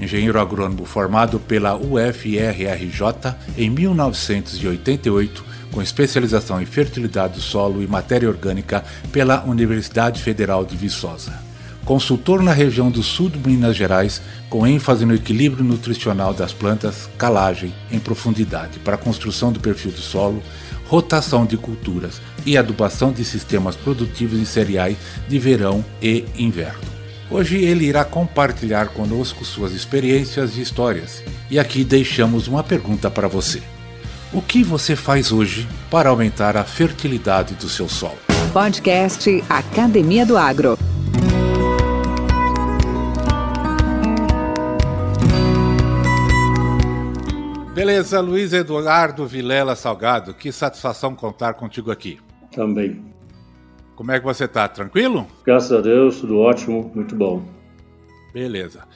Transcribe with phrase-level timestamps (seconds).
[0.00, 8.28] Engenheiro agrônomo formado pela UFRRJ em 1988, com especialização em fertilidade do solo e matéria
[8.28, 11.51] orgânica pela Universidade Federal de Viçosa
[11.84, 17.08] consultor na região do sul de Minas Gerais, com ênfase no equilíbrio nutricional das plantas,
[17.18, 20.42] calagem em profundidade para a construção do perfil do solo,
[20.86, 24.96] rotação de culturas e adubação de sistemas produtivos em cereais
[25.28, 26.92] de verão e inverno.
[27.30, 31.22] Hoje ele irá compartilhar conosco suas experiências e histórias.
[31.50, 33.62] E aqui deixamos uma pergunta para você.
[34.32, 38.18] O que você faz hoje para aumentar a fertilidade do seu solo?
[38.52, 40.78] Podcast Academia do Agro.
[47.74, 52.20] Beleza, Luiz Eduardo Vilela Salgado, que satisfação contar contigo aqui.
[52.54, 53.02] Também.
[53.96, 54.68] Como é que você tá?
[54.68, 55.26] Tranquilo?
[55.42, 57.42] Graças a Deus, tudo ótimo, muito bom.
[58.30, 58.86] Beleza.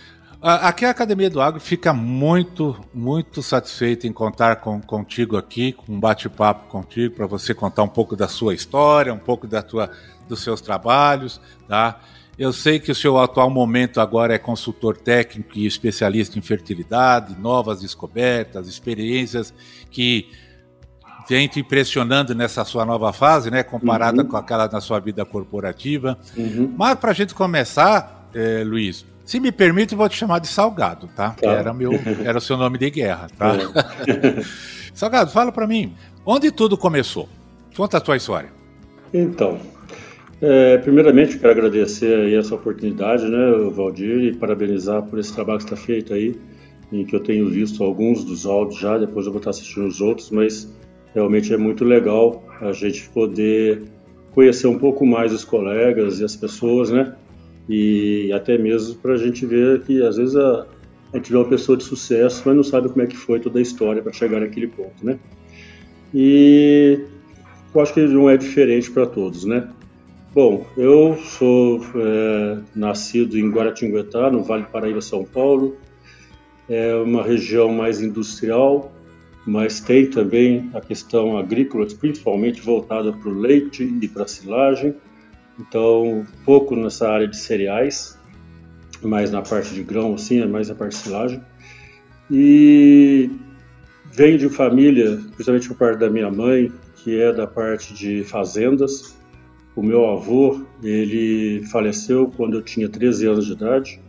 [0.42, 5.94] Aqui a Academia do Agro fica muito, muito satisfeita em contar com, contigo aqui, com
[5.94, 9.91] um bate-papo contigo, para você contar um pouco da sua história, um pouco da tua,
[10.28, 11.98] dos seus trabalhos, tá?
[12.39, 17.35] Eu sei que o seu atual momento agora é consultor técnico e especialista em fertilidade,
[17.41, 19.55] novas descobertas, experiências
[19.91, 20.29] que
[21.29, 24.29] vem te impressionando nessa sua nova fase, né, comparada uhum.
[24.29, 26.19] com aquela na sua vida corporativa.
[26.37, 26.75] Uhum.
[26.77, 30.47] Mas para a gente começar, é, Luiz, se me permite, eu vou te chamar de
[30.47, 31.31] Salgado, tá?
[31.31, 31.51] tá.
[31.51, 31.93] Era, meu,
[32.25, 33.55] era o seu nome de guerra, tá?
[33.57, 34.43] É.
[34.95, 37.29] Salgado, fala para mim, onde tudo começou?
[37.77, 38.53] Conta a tua história.
[39.13, 39.59] Então,
[40.41, 45.77] é, primeiramente, quero agradecer essa oportunidade, né, Valdir, e parabenizar por esse trabalho que está
[45.77, 46.35] feito aí,
[46.93, 50.01] em que eu tenho visto alguns dos áudios já, depois eu vou estar assistindo os
[50.01, 50.73] outros, mas
[51.15, 53.83] realmente é muito legal a gente poder
[54.33, 57.15] conhecer um pouco mais os colegas e as pessoas, né,
[57.69, 60.67] e até mesmo para a gente ver que às vezes a,
[61.13, 63.59] a gente vê uma pessoa de sucesso, mas não sabe como é que foi toda
[63.59, 65.19] a história para chegar naquele ponto, né.
[66.15, 67.01] E
[67.75, 69.69] eu acho que não é diferente para todos, né.
[70.37, 75.79] Bom, eu sou é, nascido em Guaratinguetá, no Vale do Paraíba, São Paulo.
[76.69, 78.93] É uma região mais industrial,
[79.47, 84.94] mas tem também a questão agrícola, principalmente voltada para o leite e para a silagem.
[85.59, 88.19] Então, pouco nessa área de cereais,
[89.03, 91.43] mais na parte de grão, assim, é mais a parte de silagem.
[92.31, 93.31] E
[94.12, 99.17] venho de família, principalmente por parte da minha mãe, que é da parte de fazendas,
[99.76, 104.00] o meu avô, ele faleceu quando eu tinha 13 anos de idade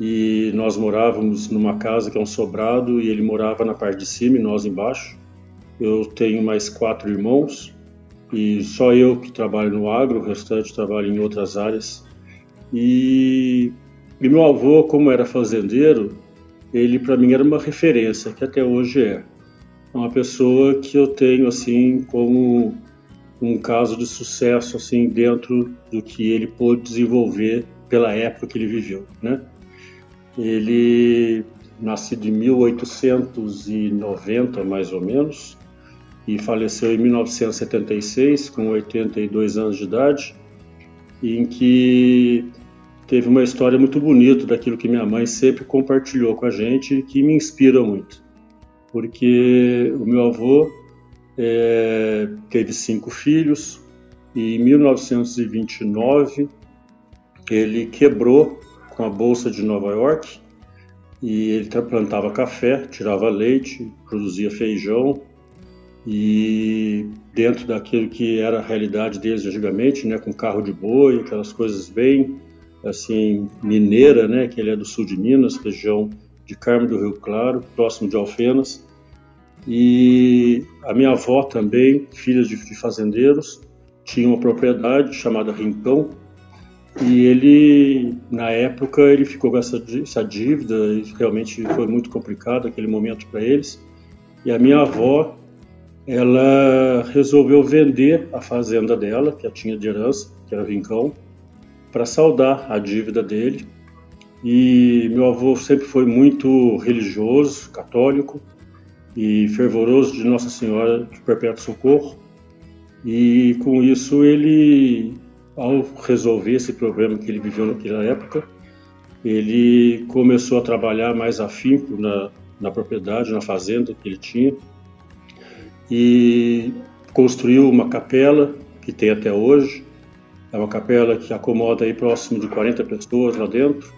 [0.00, 4.06] e nós morávamos numa casa que é um sobrado e ele morava na parte de
[4.06, 5.18] cima e nós embaixo.
[5.78, 7.74] eu tenho mais quatro irmãos
[8.32, 12.04] e só eu que trabalho no agro, o restante trabalha em outras áreas.
[12.72, 13.72] E,
[14.20, 16.16] e meu avô, como era fazendeiro,
[16.72, 19.22] ele para mim era uma referência, que até hoje é.
[19.92, 22.74] É uma pessoa que eu tenho assim como
[23.44, 28.66] um caso de sucesso assim dentro do que ele pôde desenvolver pela época que ele
[28.66, 29.40] viveu, né?
[30.36, 31.42] Ele
[31.80, 35.56] nascido em 1890 mais ou menos
[36.26, 40.34] e faleceu em 1976 com 82 anos de idade,
[41.22, 42.46] em que
[43.06, 47.02] teve uma história muito bonita daquilo que minha mãe sempre compartilhou com a gente e
[47.02, 48.24] que me inspira muito,
[48.90, 50.70] porque o meu avô
[51.36, 53.80] é, teve cinco filhos
[54.34, 56.48] e em 1929
[57.50, 58.60] ele quebrou
[58.90, 60.40] com a bolsa de Nova York
[61.22, 65.20] e ele plantava café, tirava leite, produzia feijão
[66.06, 71.52] e dentro daquilo que era a realidade deles antigamente, né, com carro de boi, aquelas
[71.52, 72.38] coisas bem
[72.84, 76.10] assim mineira, né, que ele é do sul de Minas, região
[76.44, 78.86] de Carmo do Rio Claro, próximo de Alfenas.
[79.66, 83.60] E a minha avó também, filha de, de fazendeiros,
[84.04, 86.10] tinha uma propriedade chamada Rincão,
[87.02, 90.76] e ele, na época, ele ficou com essa, essa dívida
[91.18, 93.84] realmente foi muito complicado aquele momento para eles.
[94.44, 95.36] E a minha avó,
[96.06, 101.12] ela resolveu vender a fazenda dela, que ela tinha de herança, que era Rincão,
[101.90, 103.66] para saldar a dívida dele.
[104.44, 108.40] E meu avô sempre foi muito religioso, católico
[109.16, 112.16] e fervoroso de Nossa Senhora de Perpétuo Socorro.
[113.04, 115.14] E com isso ele,
[115.56, 118.44] ao resolver esse problema que ele viveu naquela época,
[119.24, 122.30] ele começou a trabalhar mais afinco na,
[122.60, 124.54] na propriedade, na fazenda que ele tinha,
[125.90, 126.72] e
[127.12, 129.84] construiu uma capela que tem até hoje,
[130.52, 133.92] é uma capela que acomoda aí próximo de 40 pessoas lá dentro,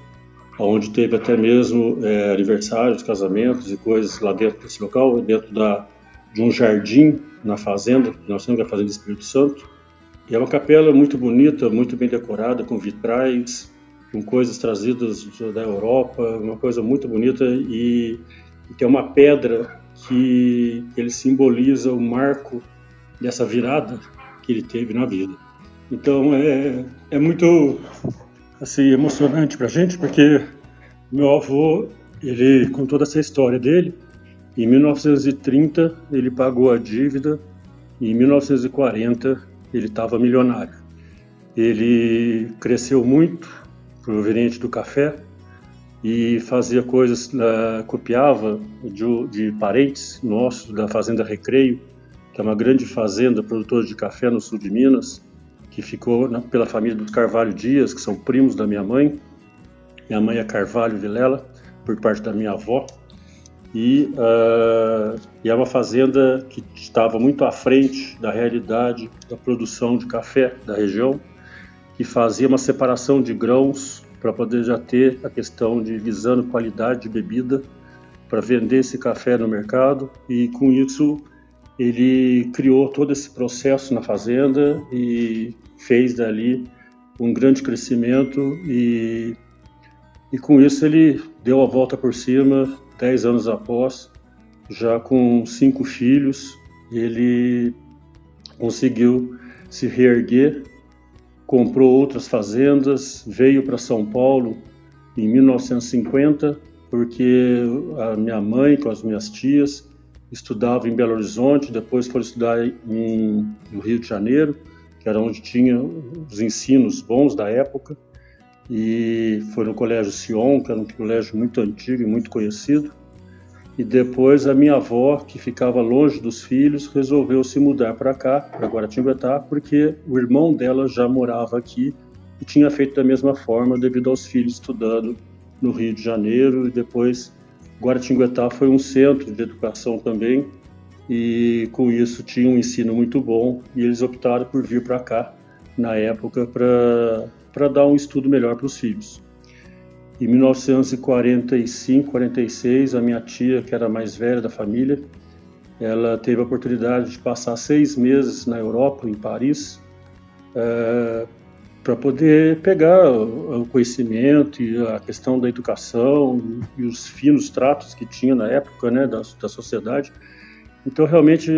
[0.59, 5.87] onde teve até mesmo é, aniversários, casamentos e coisas lá dentro desse local, dentro da,
[6.35, 9.69] de um jardim na fazenda, que nós temos a Fazenda Espírito Santo.
[10.29, 13.71] E é uma capela muito bonita, muito bem decorada, com vitrais,
[14.11, 18.19] com coisas trazidas da Europa, uma coisa muito bonita e,
[18.71, 22.63] e tem uma pedra que ele simboliza o marco
[23.21, 24.01] dessa virada
[24.43, 25.35] que ele teve na vida.
[25.91, 27.79] Então é, é muito
[28.61, 30.43] assim emocionante para a gente porque
[31.13, 31.89] meu avô
[32.23, 33.95] ele com toda essa história dele
[34.57, 37.39] em 1930 ele pagou a dívida
[38.01, 40.75] e em 1940 ele estava milionário.
[41.57, 43.49] Ele cresceu muito
[44.03, 45.17] proveniente do café
[46.05, 51.81] e fazia coisas, uh, copiava de, de parentes nossos da Fazenda Recreio,
[52.33, 55.26] que é uma grande fazenda produtora de café no sul de Minas,
[55.77, 59.21] que ficou né, pela família dos Carvalho Dias, que são primos da minha mãe.
[60.09, 61.47] Minha mãe é Carvalho Vilela,
[61.85, 62.87] por parte da minha avó.
[63.75, 69.99] E, uh, e é uma fazenda que estava muito à frente da realidade da produção
[69.99, 71.21] de café da região,
[71.99, 77.03] que fazia uma separação de grãos para poder já ter a questão de visando qualidade
[77.03, 77.61] de bebida
[78.31, 81.21] para vender esse café no mercado e com isso
[81.79, 86.65] ele criou todo esse processo na fazenda e fez dali
[87.19, 89.35] um grande crescimento e,
[90.33, 94.11] e com isso ele deu a volta por cima dez anos após,
[94.71, 96.59] já com cinco filhos,
[96.91, 97.75] ele
[98.59, 99.37] conseguiu
[99.69, 100.63] se reerguer,
[101.47, 104.57] comprou outras fazendas, veio para São Paulo
[105.17, 106.59] em 1950,
[106.91, 107.63] porque
[107.99, 109.89] a minha mãe com as minhas tias
[110.33, 114.57] estudava em Belo Horizonte, depois foram estudar em, no Rio de Janeiro,
[115.07, 117.97] que era onde tinha os ensinos bons da época,
[118.69, 122.91] e foi no Colégio Sion, que era um colégio muito antigo e muito conhecido.
[123.79, 128.41] E depois a minha avó, que ficava longe dos filhos, resolveu se mudar para cá,
[128.41, 131.95] para Guaratinguetá, porque o irmão dela já morava aqui
[132.41, 135.17] e tinha feito da mesma forma devido aos filhos estudando
[135.63, 136.67] no Rio de Janeiro.
[136.67, 137.33] E depois
[137.81, 140.45] Guaratinguetá foi um centro de educação também
[141.09, 145.35] e com isso tinha um ensino muito bom e eles optaram por vir para cá
[145.77, 149.23] na época para dar um estudo melhor para os filhos.
[150.21, 154.99] Em 1945, 46, a minha tia, que era a mais velha da família,
[155.79, 159.79] ela teve a oportunidade de passar seis meses na Europa, em Paris,
[160.55, 161.27] é,
[161.85, 166.43] para poder pegar o conhecimento e a questão da educação
[166.79, 170.11] e os finos tratos que tinha na época né, da, da sociedade.
[170.87, 171.51] Então, realmente,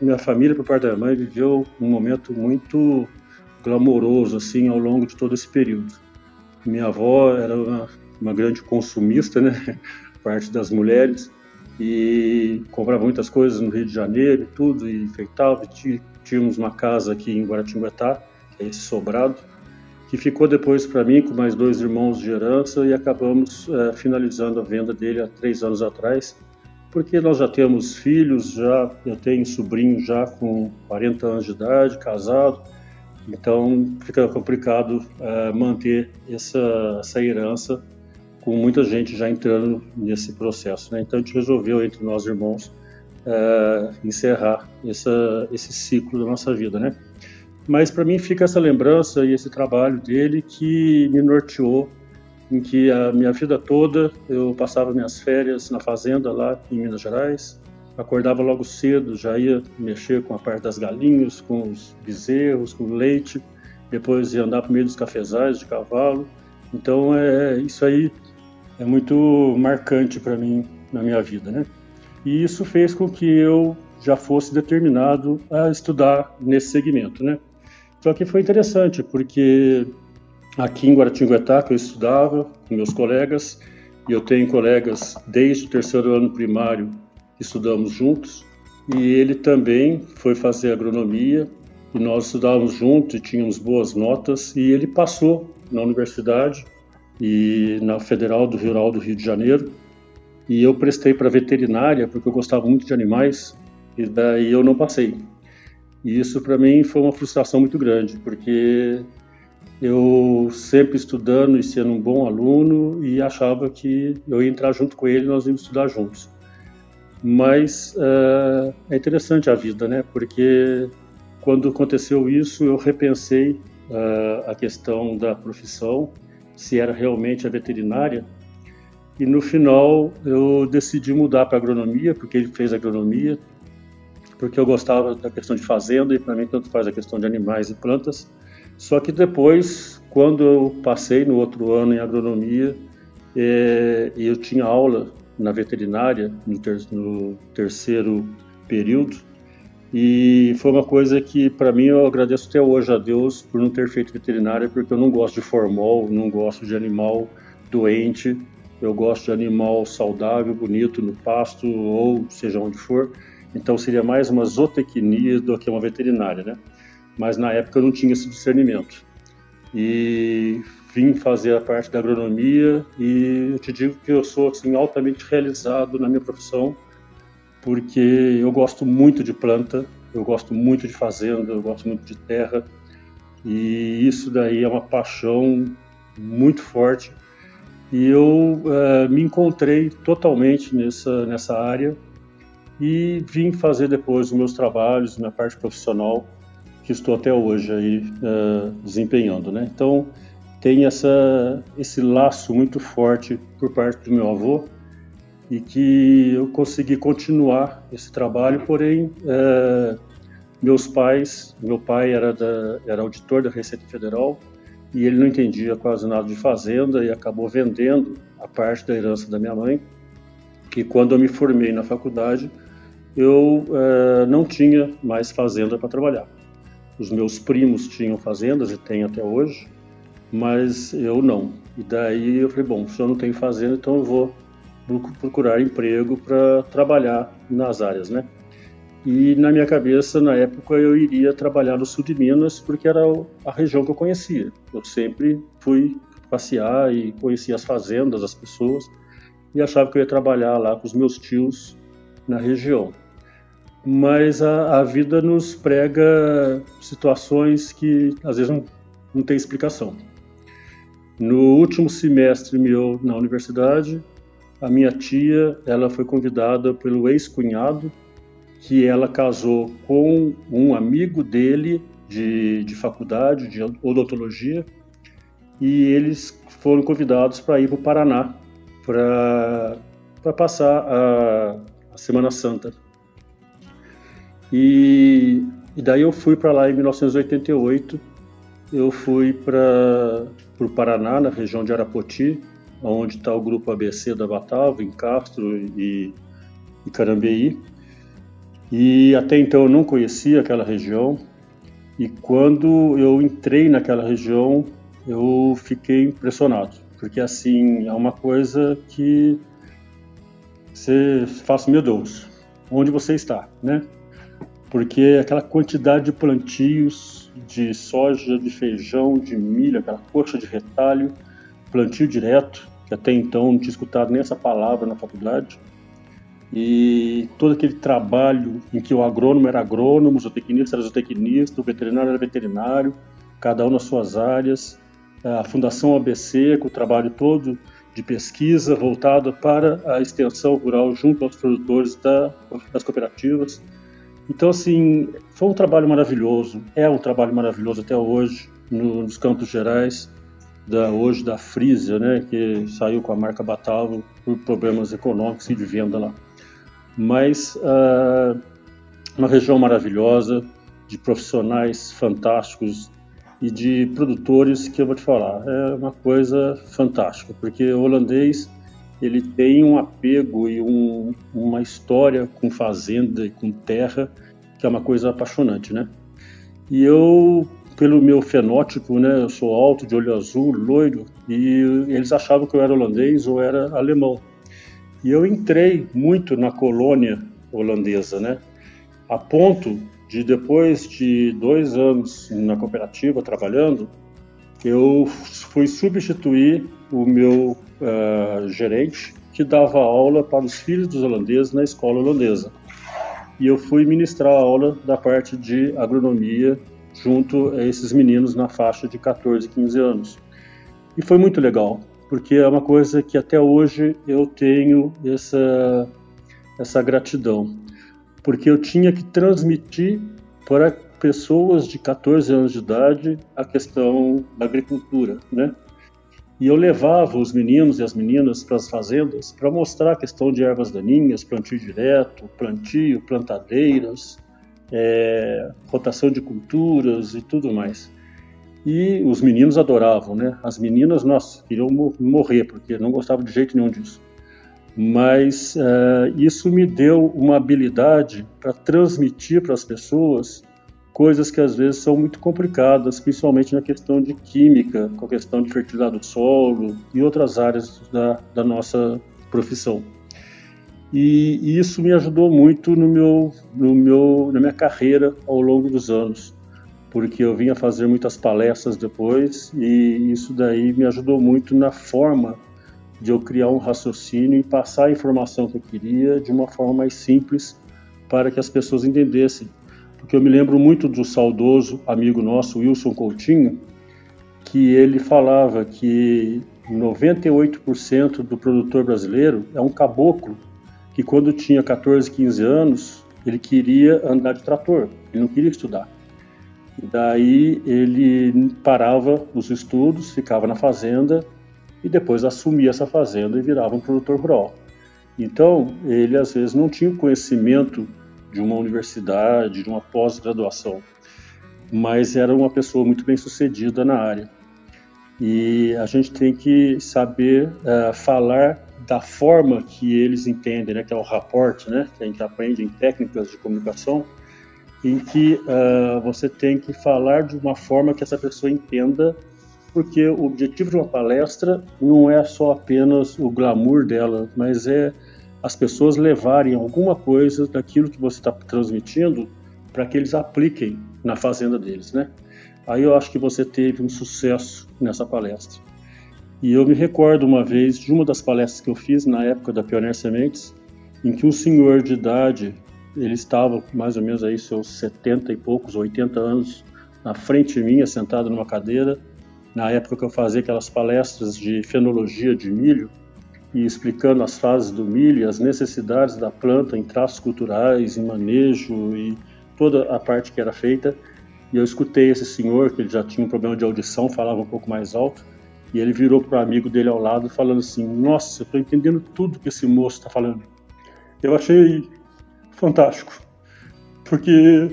[0.00, 3.08] minha família, por parte da mãe, viveu um momento muito
[3.64, 5.92] glamouroso, assim, ao longo de todo esse período.
[6.64, 7.88] Minha avó era uma,
[8.20, 9.78] uma grande consumista, né?
[10.22, 11.30] Parte das mulheres
[11.78, 15.62] e comprava muitas coisas no Rio de Janeiro e tudo, e enfeitava.
[15.84, 18.22] E tínhamos uma casa aqui em Guaratinguetá,
[18.56, 19.36] que é esse sobrado,
[20.08, 24.60] que ficou depois para mim com mais dois irmãos de herança e acabamos é, finalizando
[24.60, 26.36] a venda dele há três anos atrás,
[26.96, 31.98] porque nós já temos filhos, já eu tenho sobrinho já com 40 anos de idade,
[31.98, 32.62] casado,
[33.28, 37.84] então fica complicado é, manter essa, essa herança
[38.40, 40.90] com muita gente já entrando nesse processo.
[40.94, 41.02] Né?
[41.02, 42.72] Então a gente resolveu entre nós irmãos
[43.26, 46.96] é, encerrar essa, esse ciclo da nossa vida, né?
[47.68, 51.90] Mas para mim fica essa lembrança e esse trabalho dele que me norteou,
[52.50, 57.00] em que a minha vida toda eu passava minhas férias na fazenda lá em Minas
[57.00, 57.60] Gerais,
[57.98, 62.84] acordava logo cedo, já ia mexer com a parte das galinhas, com os bezerros, com
[62.84, 63.42] o leite,
[63.90, 66.26] depois ia andar por meio dos cafezais de cavalo.
[66.72, 68.12] Então é isso aí
[68.78, 71.66] é muito marcante para mim na minha vida, né?
[72.24, 77.38] E isso fez com que eu já fosse determinado a estudar nesse segmento, né?
[78.02, 79.86] Só que foi interessante, porque
[80.58, 83.60] aqui em Guaratinguetá, que eu estudava com meus colegas,
[84.08, 86.90] e eu tenho colegas desde o terceiro ano primário
[87.36, 88.44] que estudamos juntos,
[88.94, 91.48] e ele também foi fazer agronomia,
[91.94, 96.64] e nós estudávamos juntos e tínhamos boas notas, e ele passou na universidade
[97.20, 99.70] e na Federal do Rural do Rio de Janeiro,
[100.48, 103.56] e eu prestei para veterinária porque eu gostava muito de animais,
[103.98, 105.14] e daí eu não passei.
[106.04, 109.00] E isso para mim foi uma frustração muito grande, porque
[109.80, 114.96] eu sempre estudando e sendo um bom aluno e achava que eu ia entrar junto
[114.96, 116.28] com ele nós íamos estudar juntos.
[117.22, 120.04] Mas uh, é interessante a vida, né?
[120.12, 120.88] Porque
[121.40, 126.12] quando aconteceu isso, eu repensei uh, a questão da profissão,
[126.54, 128.24] se era realmente a veterinária.
[129.18, 133.38] E no final eu decidi mudar para agronomia, porque ele fez agronomia,
[134.38, 137.26] porque eu gostava da questão de fazenda e para mim tanto faz a questão de
[137.26, 138.30] animais e plantas.
[138.78, 142.76] Só que depois, quando eu passei no outro ano em agronomia,
[143.34, 148.26] é, eu tinha aula na veterinária no, ter, no terceiro
[148.66, 149.18] período
[149.92, 153.70] e foi uma coisa que para mim eu agradeço até hoje a Deus por não
[153.70, 157.28] ter feito veterinária porque eu não gosto de formol, não gosto de animal
[157.70, 158.36] doente,
[158.80, 163.12] eu gosto de animal saudável, bonito no pasto ou seja onde for.
[163.54, 166.56] Então seria mais uma zootecnia do que uma veterinária, né?
[167.16, 169.04] Mas na época eu não tinha esse discernimento.
[169.74, 170.62] E
[170.94, 175.24] vim fazer a parte da agronomia e eu te digo que eu sou assim altamente
[175.28, 176.74] realizado na minha profissão,
[177.60, 182.16] porque eu gosto muito de planta, eu gosto muito de fazenda, eu gosto muito de
[182.16, 182.64] terra.
[183.44, 185.64] E isso daí é uma paixão
[186.16, 187.12] muito forte.
[187.92, 191.96] E eu uh, me encontrei totalmente nessa, nessa área
[192.80, 196.26] e vim fazer depois os meus trabalhos, minha parte profissional,
[196.86, 199.68] que estou até hoje aí uh, desempenhando, né?
[199.74, 200.06] Então
[200.60, 204.66] tem essa esse laço muito forte por parte do meu avô
[205.50, 209.98] e que eu consegui continuar esse trabalho, porém uh,
[210.62, 214.38] meus pais, meu pai era da, era auditor da Receita Federal
[214.94, 219.28] e ele não entendia quase nada de fazenda e acabou vendendo a parte da herança
[219.28, 219.80] da minha mãe.
[220.70, 222.48] Que quando eu me formei na faculdade
[223.16, 226.35] eu é, não tinha mais fazenda para trabalhar.
[226.98, 229.68] Os meus primos tinham fazendas e têm até hoje,
[230.32, 231.52] mas eu não.
[231.76, 234.34] E daí eu falei, bom, se eu não tenho fazenda, então eu vou
[235.20, 238.24] procurar emprego para trabalhar nas áreas, né?
[239.04, 243.00] E na minha cabeça, na época, eu iria trabalhar no sul de Minas, porque era
[243.44, 244.50] a região que eu conhecia.
[244.72, 245.96] Eu sempre fui
[246.30, 248.84] passear e conhecia as fazendas, as pessoas,
[249.54, 251.76] e achava que eu ia trabalhar lá com os meus tios
[252.26, 252.92] na região
[253.86, 258.64] mas a, a, vida nos prega situações que às vezes não,
[259.14, 259.94] não tem explicação.
[261.20, 264.02] No último semestre meu na universidade,
[264.60, 267.90] a minha tia ela foi convidada pelo ex-cunhado,
[268.60, 274.66] que ela casou com um amigo dele de, de faculdade, de odontologia,
[275.60, 278.34] e eles foram convidados para ir para o Paraná
[278.84, 281.60] para passar a,
[281.94, 282.85] a Semana Santa.
[284.52, 285.42] E,
[285.76, 288.00] e daí eu fui para lá em 1988.
[288.72, 290.26] Eu fui para
[290.58, 292.40] o Paraná, na região de Arapoti,
[292.82, 296.12] onde está o grupo ABC da Batalva, em Castro e,
[296.84, 297.58] e Carambeí.
[298.70, 301.18] E até então eu não conhecia aquela região.
[301.98, 304.66] E quando eu entrei naquela região,
[305.06, 309.38] eu fiquei impressionado, porque assim é uma coisa que
[310.74, 312.28] você assim, meu Deus,
[312.70, 313.82] onde você está, né?
[314.70, 321.12] Porque aquela quantidade de plantios de soja, de feijão, de milho, aquela coxa de retalho,
[321.70, 325.58] plantio direto, que até então não tinha escutado nem essa palavra na faculdade,
[326.52, 331.64] e todo aquele trabalho em que o agrônomo era agrônomo, o zootecnista era zootecnista, o
[331.64, 332.94] veterinário era veterinário,
[333.40, 334.78] cada um nas suas áreas,
[335.24, 337.58] a Fundação ABC, com o trabalho todo
[337.94, 342.32] de pesquisa voltado para a extensão rural junto aos produtores da,
[342.72, 343.62] das cooperativas.
[344.28, 349.48] Então, assim, foi um trabalho maravilhoso, é um trabalho maravilhoso até hoje, no, nos Campos
[349.48, 350.10] Gerais,
[350.66, 355.54] da, hoje da Frisia, né, que saiu com a marca Batavo por problemas econômicos e
[355.54, 356.12] de venda lá.
[356.96, 358.40] Mas uh,
[359.16, 360.44] uma região maravilhosa,
[360.88, 362.90] de profissionais fantásticos
[363.40, 368.48] e de produtores que eu vou te falar, é uma coisa fantástica, porque o holandês
[369.00, 374.10] ele tem um apego e um, uma história com fazenda e com terra
[374.58, 375.88] que é uma coisa apaixonante, né?
[376.70, 382.10] E eu, pelo meu fenótipo, né, eu sou alto, de olho azul, loiro, e eles
[382.12, 384.20] achavam que eu era holandês ou era alemão.
[385.04, 387.22] E eu entrei muito na colônia
[387.52, 388.38] holandesa, né?
[389.08, 393.88] A ponto de depois de dois anos na cooperativa trabalhando,
[394.64, 401.52] eu fui substituir o meu uh, gerente que dava aula para os filhos dos holandeses
[401.52, 402.50] na escola holandesa.
[403.38, 406.58] E eu fui ministrar a aula da parte de agronomia
[406.94, 410.18] junto a esses meninos na faixa de 14, 15 anos.
[410.96, 415.86] E foi muito legal, porque é uma coisa que até hoje eu tenho essa,
[416.58, 417.54] essa gratidão,
[418.22, 420.00] porque eu tinha que transmitir
[420.48, 425.54] para pessoas de 14 anos de idade a questão da agricultura, né?
[426.38, 430.30] E eu levava os meninos e as meninas para as fazendas para mostrar a questão
[430.30, 434.18] de ervas daninhas, plantio direto, plantio, plantadeiras,
[434.70, 437.90] é, rotação de culturas e tudo mais.
[438.66, 440.36] E os meninos adoravam, né?
[440.42, 441.68] As meninas, nossa, queriam
[441.98, 444.02] morrer, porque não gostavam de jeito nenhum disso.
[444.76, 450.42] Mas uh, isso me deu uma habilidade para transmitir para as pessoas
[450.96, 455.42] coisas que às vezes são muito complicadas, principalmente na questão de química, com a questão
[455.42, 458.98] de fertilidade do solo e outras áreas da, da nossa
[459.30, 459.84] profissão.
[460.90, 465.68] E, e, isso me ajudou muito no meu, no meu, na minha carreira ao longo
[465.68, 466.34] dos anos
[466.90, 472.36] porque eu vinha fazer muitas palestras depois e isso daí me ajudou muito na forma
[473.02, 476.72] de eu criar um raciocínio e passar a informação que eu queria de uma forma
[476.72, 477.60] mais simples
[478.08, 479.46] para que as pessoas entendessem.
[480.06, 483.58] Porque eu me lembro muito do saudoso amigo nosso, Wilson Coutinho,
[484.44, 486.40] que ele falava que
[486.70, 490.36] 98% do produtor brasileiro é um caboclo
[490.94, 495.88] que quando tinha 14, 15 anos, ele queria andar de trator, ele não queria estudar.
[496.80, 501.26] Daí ele parava os estudos, ficava na fazenda
[501.82, 504.54] e depois assumia essa fazenda e virava um produtor rural.
[505.18, 507.88] Então, ele às vezes não tinha o conhecimento
[508.36, 510.82] de uma universidade, de uma pós-graduação,
[511.72, 514.30] mas era uma pessoa muito bem sucedida na área.
[515.18, 520.92] E a gente tem que saber uh, falar da forma que eles entendem, né, que
[520.92, 524.04] é o rapport, né, que a gente aprende em técnicas de comunicação,
[524.84, 529.16] em que uh, você tem que falar de uma forma que essa pessoa entenda,
[529.72, 534.92] porque o objetivo de uma palestra não é só apenas o glamour dela, mas é
[535.46, 539.28] as pessoas levarem alguma coisa daquilo que você está transmitindo
[539.72, 542.10] para que eles apliquem na fazenda deles, né?
[542.66, 545.62] Aí eu acho que você teve um sucesso nessa palestra.
[546.42, 549.52] E eu me recordo uma vez de uma das palestras que eu fiz na época
[549.52, 550.52] da Pioneer Sementes,
[551.04, 552.52] em que um senhor de idade
[552.96, 556.64] ele estava mais ou menos aí seus 70 e poucos, 80 anos,
[557.04, 558.98] na frente mim, sentado numa cadeira.
[559.54, 562.90] Na época que eu fazia aquelas palestras de fenologia de milho
[563.56, 568.04] e explicando as fases do milho, e as necessidades da planta em traços culturais, em
[568.04, 569.16] manejo e
[569.56, 570.94] toda a parte que era feita.
[571.50, 574.44] E eu escutei esse senhor, que ele já tinha um problema de audição, falava um
[574.44, 575.24] pouco mais alto,
[575.72, 579.00] e ele virou para o amigo dele ao lado, falando assim: Nossa, eu estou entendendo
[579.00, 580.42] tudo que esse moço está falando.
[581.22, 581.88] Eu achei
[582.50, 583.18] fantástico,
[584.04, 584.70] porque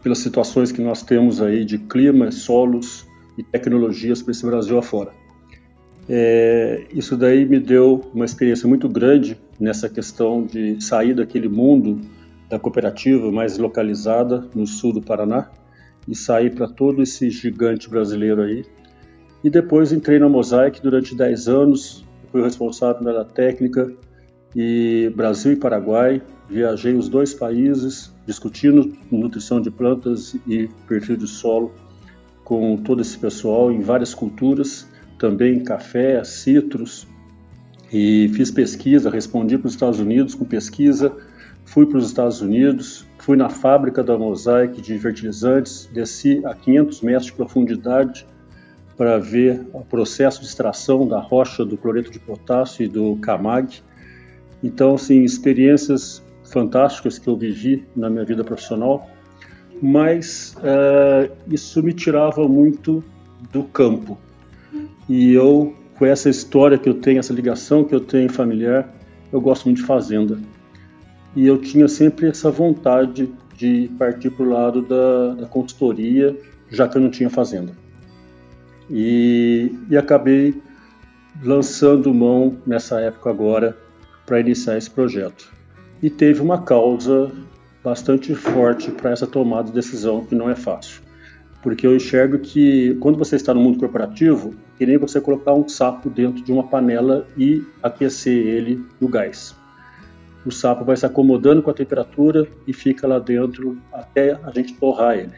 [0.01, 3.05] pelas situações que nós temos aí de clima, solos
[3.37, 5.11] e tecnologias para esse Brasil afora.
[6.09, 12.01] É, isso daí me deu uma experiência muito grande nessa questão de sair daquele mundo
[12.49, 15.49] da cooperativa mais localizada no sul do Paraná
[16.07, 18.63] e sair para todo esse gigante brasileiro aí.
[19.43, 23.91] E depois entrei na Mosaic durante 10 anos, fui responsável pela técnica
[24.55, 26.21] e Brasil e Paraguai.
[26.49, 31.73] Viajei os dois países discutindo nutrição de plantas e perfil de solo
[32.43, 34.87] com todo esse pessoal em várias culturas,
[35.19, 37.05] também café, citros.
[37.91, 41.15] E fiz pesquisa, respondi para os Estados Unidos com pesquisa
[41.67, 47.01] fui para os Estados Unidos, fui na fábrica da Mosaic de fertilizantes, desci a 500
[47.01, 48.25] metros de profundidade
[48.95, 53.83] para ver o processo de extração da rocha do cloreto de potássio e do camag.
[54.63, 59.07] Então, assim, experiências fantásticas que eu vivi na minha vida profissional,
[59.81, 63.03] mas é, isso me tirava muito
[63.51, 64.17] do campo.
[65.07, 68.87] E eu, com essa história que eu tenho, essa ligação que eu tenho familiar,
[69.31, 70.37] eu gosto muito de fazenda
[71.35, 76.35] e eu tinha sempre essa vontade de partir para o lado da, da, consultoria,
[76.69, 77.73] já que eu não tinha fazenda.
[78.89, 80.59] E, e acabei
[81.43, 83.77] lançando mão nessa época agora
[84.25, 85.51] para iniciar esse projeto.
[86.01, 87.31] E teve uma causa
[87.83, 91.06] bastante forte para essa tomada de decisão que não é fácil.
[91.67, 95.67] Porque eu enxergo que quando você está no mundo corporativo, que nem você colocar um
[95.67, 99.53] sapo dentro de uma panela e aquecer ele no gás
[100.47, 104.73] o sapo vai se acomodando com a temperatura e fica lá dentro até a gente
[104.75, 105.33] torrar ele.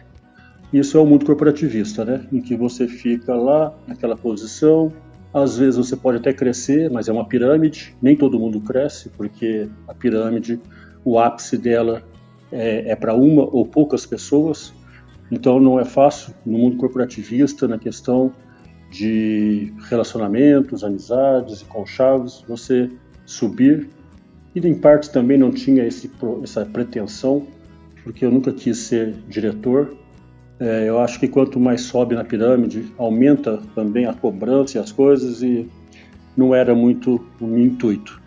[0.71, 2.27] Isso é o mundo corporativista, né?
[2.31, 4.93] Em que você fica lá naquela posição.
[5.33, 7.95] Às vezes você pode até crescer, mas é uma pirâmide.
[7.99, 10.59] Nem todo mundo cresce, porque a pirâmide,
[11.03, 12.03] o ápice dela
[12.51, 14.71] é, é para uma ou poucas pessoas.
[15.31, 18.33] Então não é fácil no mundo corporativista, na questão
[18.89, 22.89] de relacionamentos, amizades e conchaves, você
[23.25, 23.87] subir
[24.55, 26.11] e em parte também não tinha esse,
[26.43, 27.45] essa pretensão,
[28.03, 29.95] porque eu nunca quis ser diretor.
[30.59, 34.91] É, eu acho que quanto mais sobe na pirâmide, aumenta também a cobrança e as
[34.91, 35.69] coisas, e
[36.35, 38.19] não era muito o meu intuito.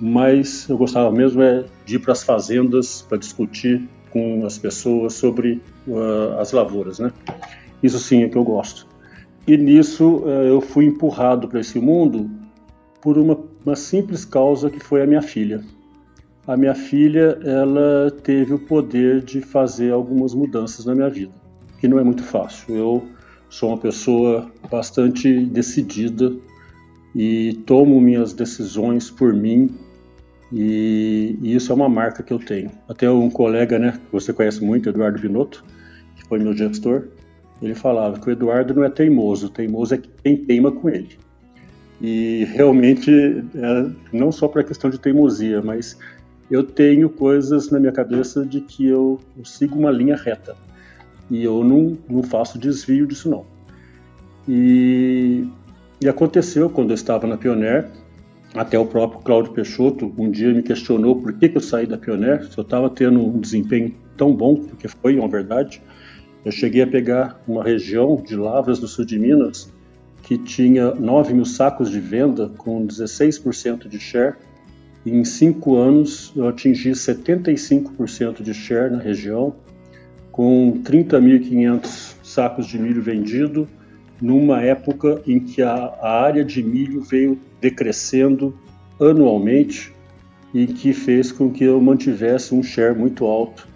[0.00, 5.14] Mas eu gostava mesmo é de ir para as fazendas para discutir com as pessoas
[5.14, 7.12] sobre uh, as lavouras, né?
[7.82, 8.86] Isso sim é que eu gosto.
[9.46, 12.30] E nisso uh, eu fui empurrado para esse mundo
[13.00, 15.62] por uma, uma simples causa que foi a minha filha.
[16.46, 21.32] A minha filha, ela teve o poder de fazer algumas mudanças na minha vida,
[21.80, 22.74] que não é muito fácil.
[22.74, 23.06] Eu
[23.48, 26.32] sou uma pessoa bastante decidida
[27.14, 29.70] e tomo minhas decisões por mim
[30.52, 32.70] e, e, isso é uma marca que eu tenho.
[32.88, 35.64] Até um colega, né, que você conhece muito, Eduardo Binotto,
[36.14, 37.04] que foi meu gestor,
[37.62, 41.16] ele falava que o Eduardo não é teimoso, teimoso é quem teima com ele.
[42.00, 43.10] E realmente,
[43.54, 45.96] é, não só para a questão de teimosia, mas
[46.50, 50.54] eu tenho coisas na minha cabeça de que eu, eu sigo uma linha reta.
[51.30, 53.46] E eu não, não faço desvio disso, não.
[54.46, 55.46] E,
[56.00, 57.88] e aconteceu quando eu estava na Pioneer,
[58.54, 61.96] até o próprio Cláudio Peixoto um dia me questionou por que, que eu saí da
[61.96, 65.82] Pioneer, se eu estava tendo um desempenho tão bom, porque foi uma verdade.
[66.44, 69.72] Eu cheguei a pegar uma região de Lavras, no sul de Minas,
[70.22, 74.34] que tinha 9 mil sacos de venda com 16% de share.
[75.04, 79.54] E em cinco anos eu atingi 75% de share na região,
[80.30, 83.66] com 30.500 sacos de milho vendido,
[84.20, 88.52] numa época em que a, a área de milho veio decrescendo
[89.00, 89.94] anualmente
[90.52, 93.66] e que fez com que eu mantivesse um share muito alto.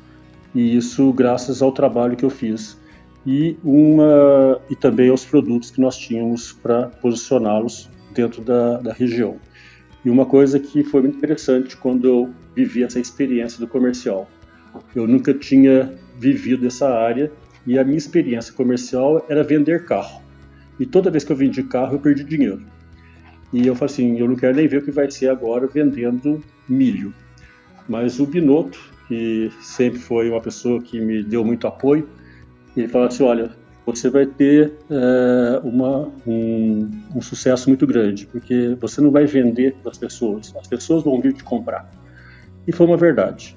[0.55, 2.79] E isso graças ao trabalho que eu fiz
[3.25, 9.37] e, uma, e também aos produtos que nós tínhamos para posicioná-los dentro da, da região.
[10.05, 14.29] E uma coisa que foi muito interessante quando eu vivi essa experiência do comercial.
[14.95, 17.31] Eu nunca tinha vivido essa área
[17.67, 20.23] e a minha experiência comercial era vender carro.
[20.79, 22.63] E toda vez que eu vendi carro, eu perdi dinheiro.
[23.53, 26.43] E eu falei assim, eu não quero nem ver o que vai ser agora vendendo
[26.69, 27.15] milho.
[27.89, 32.09] Mas o Binotto, que sempre foi uma pessoa que me deu muito apoio.
[32.77, 33.51] Ele falou assim: olha,
[33.85, 39.75] você vai ter é, uma, um, um, sucesso muito grande, porque você não vai vender
[39.81, 41.89] para as pessoas, as pessoas vão vir te comprar.
[42.67, 43.57] E foi uma verdade.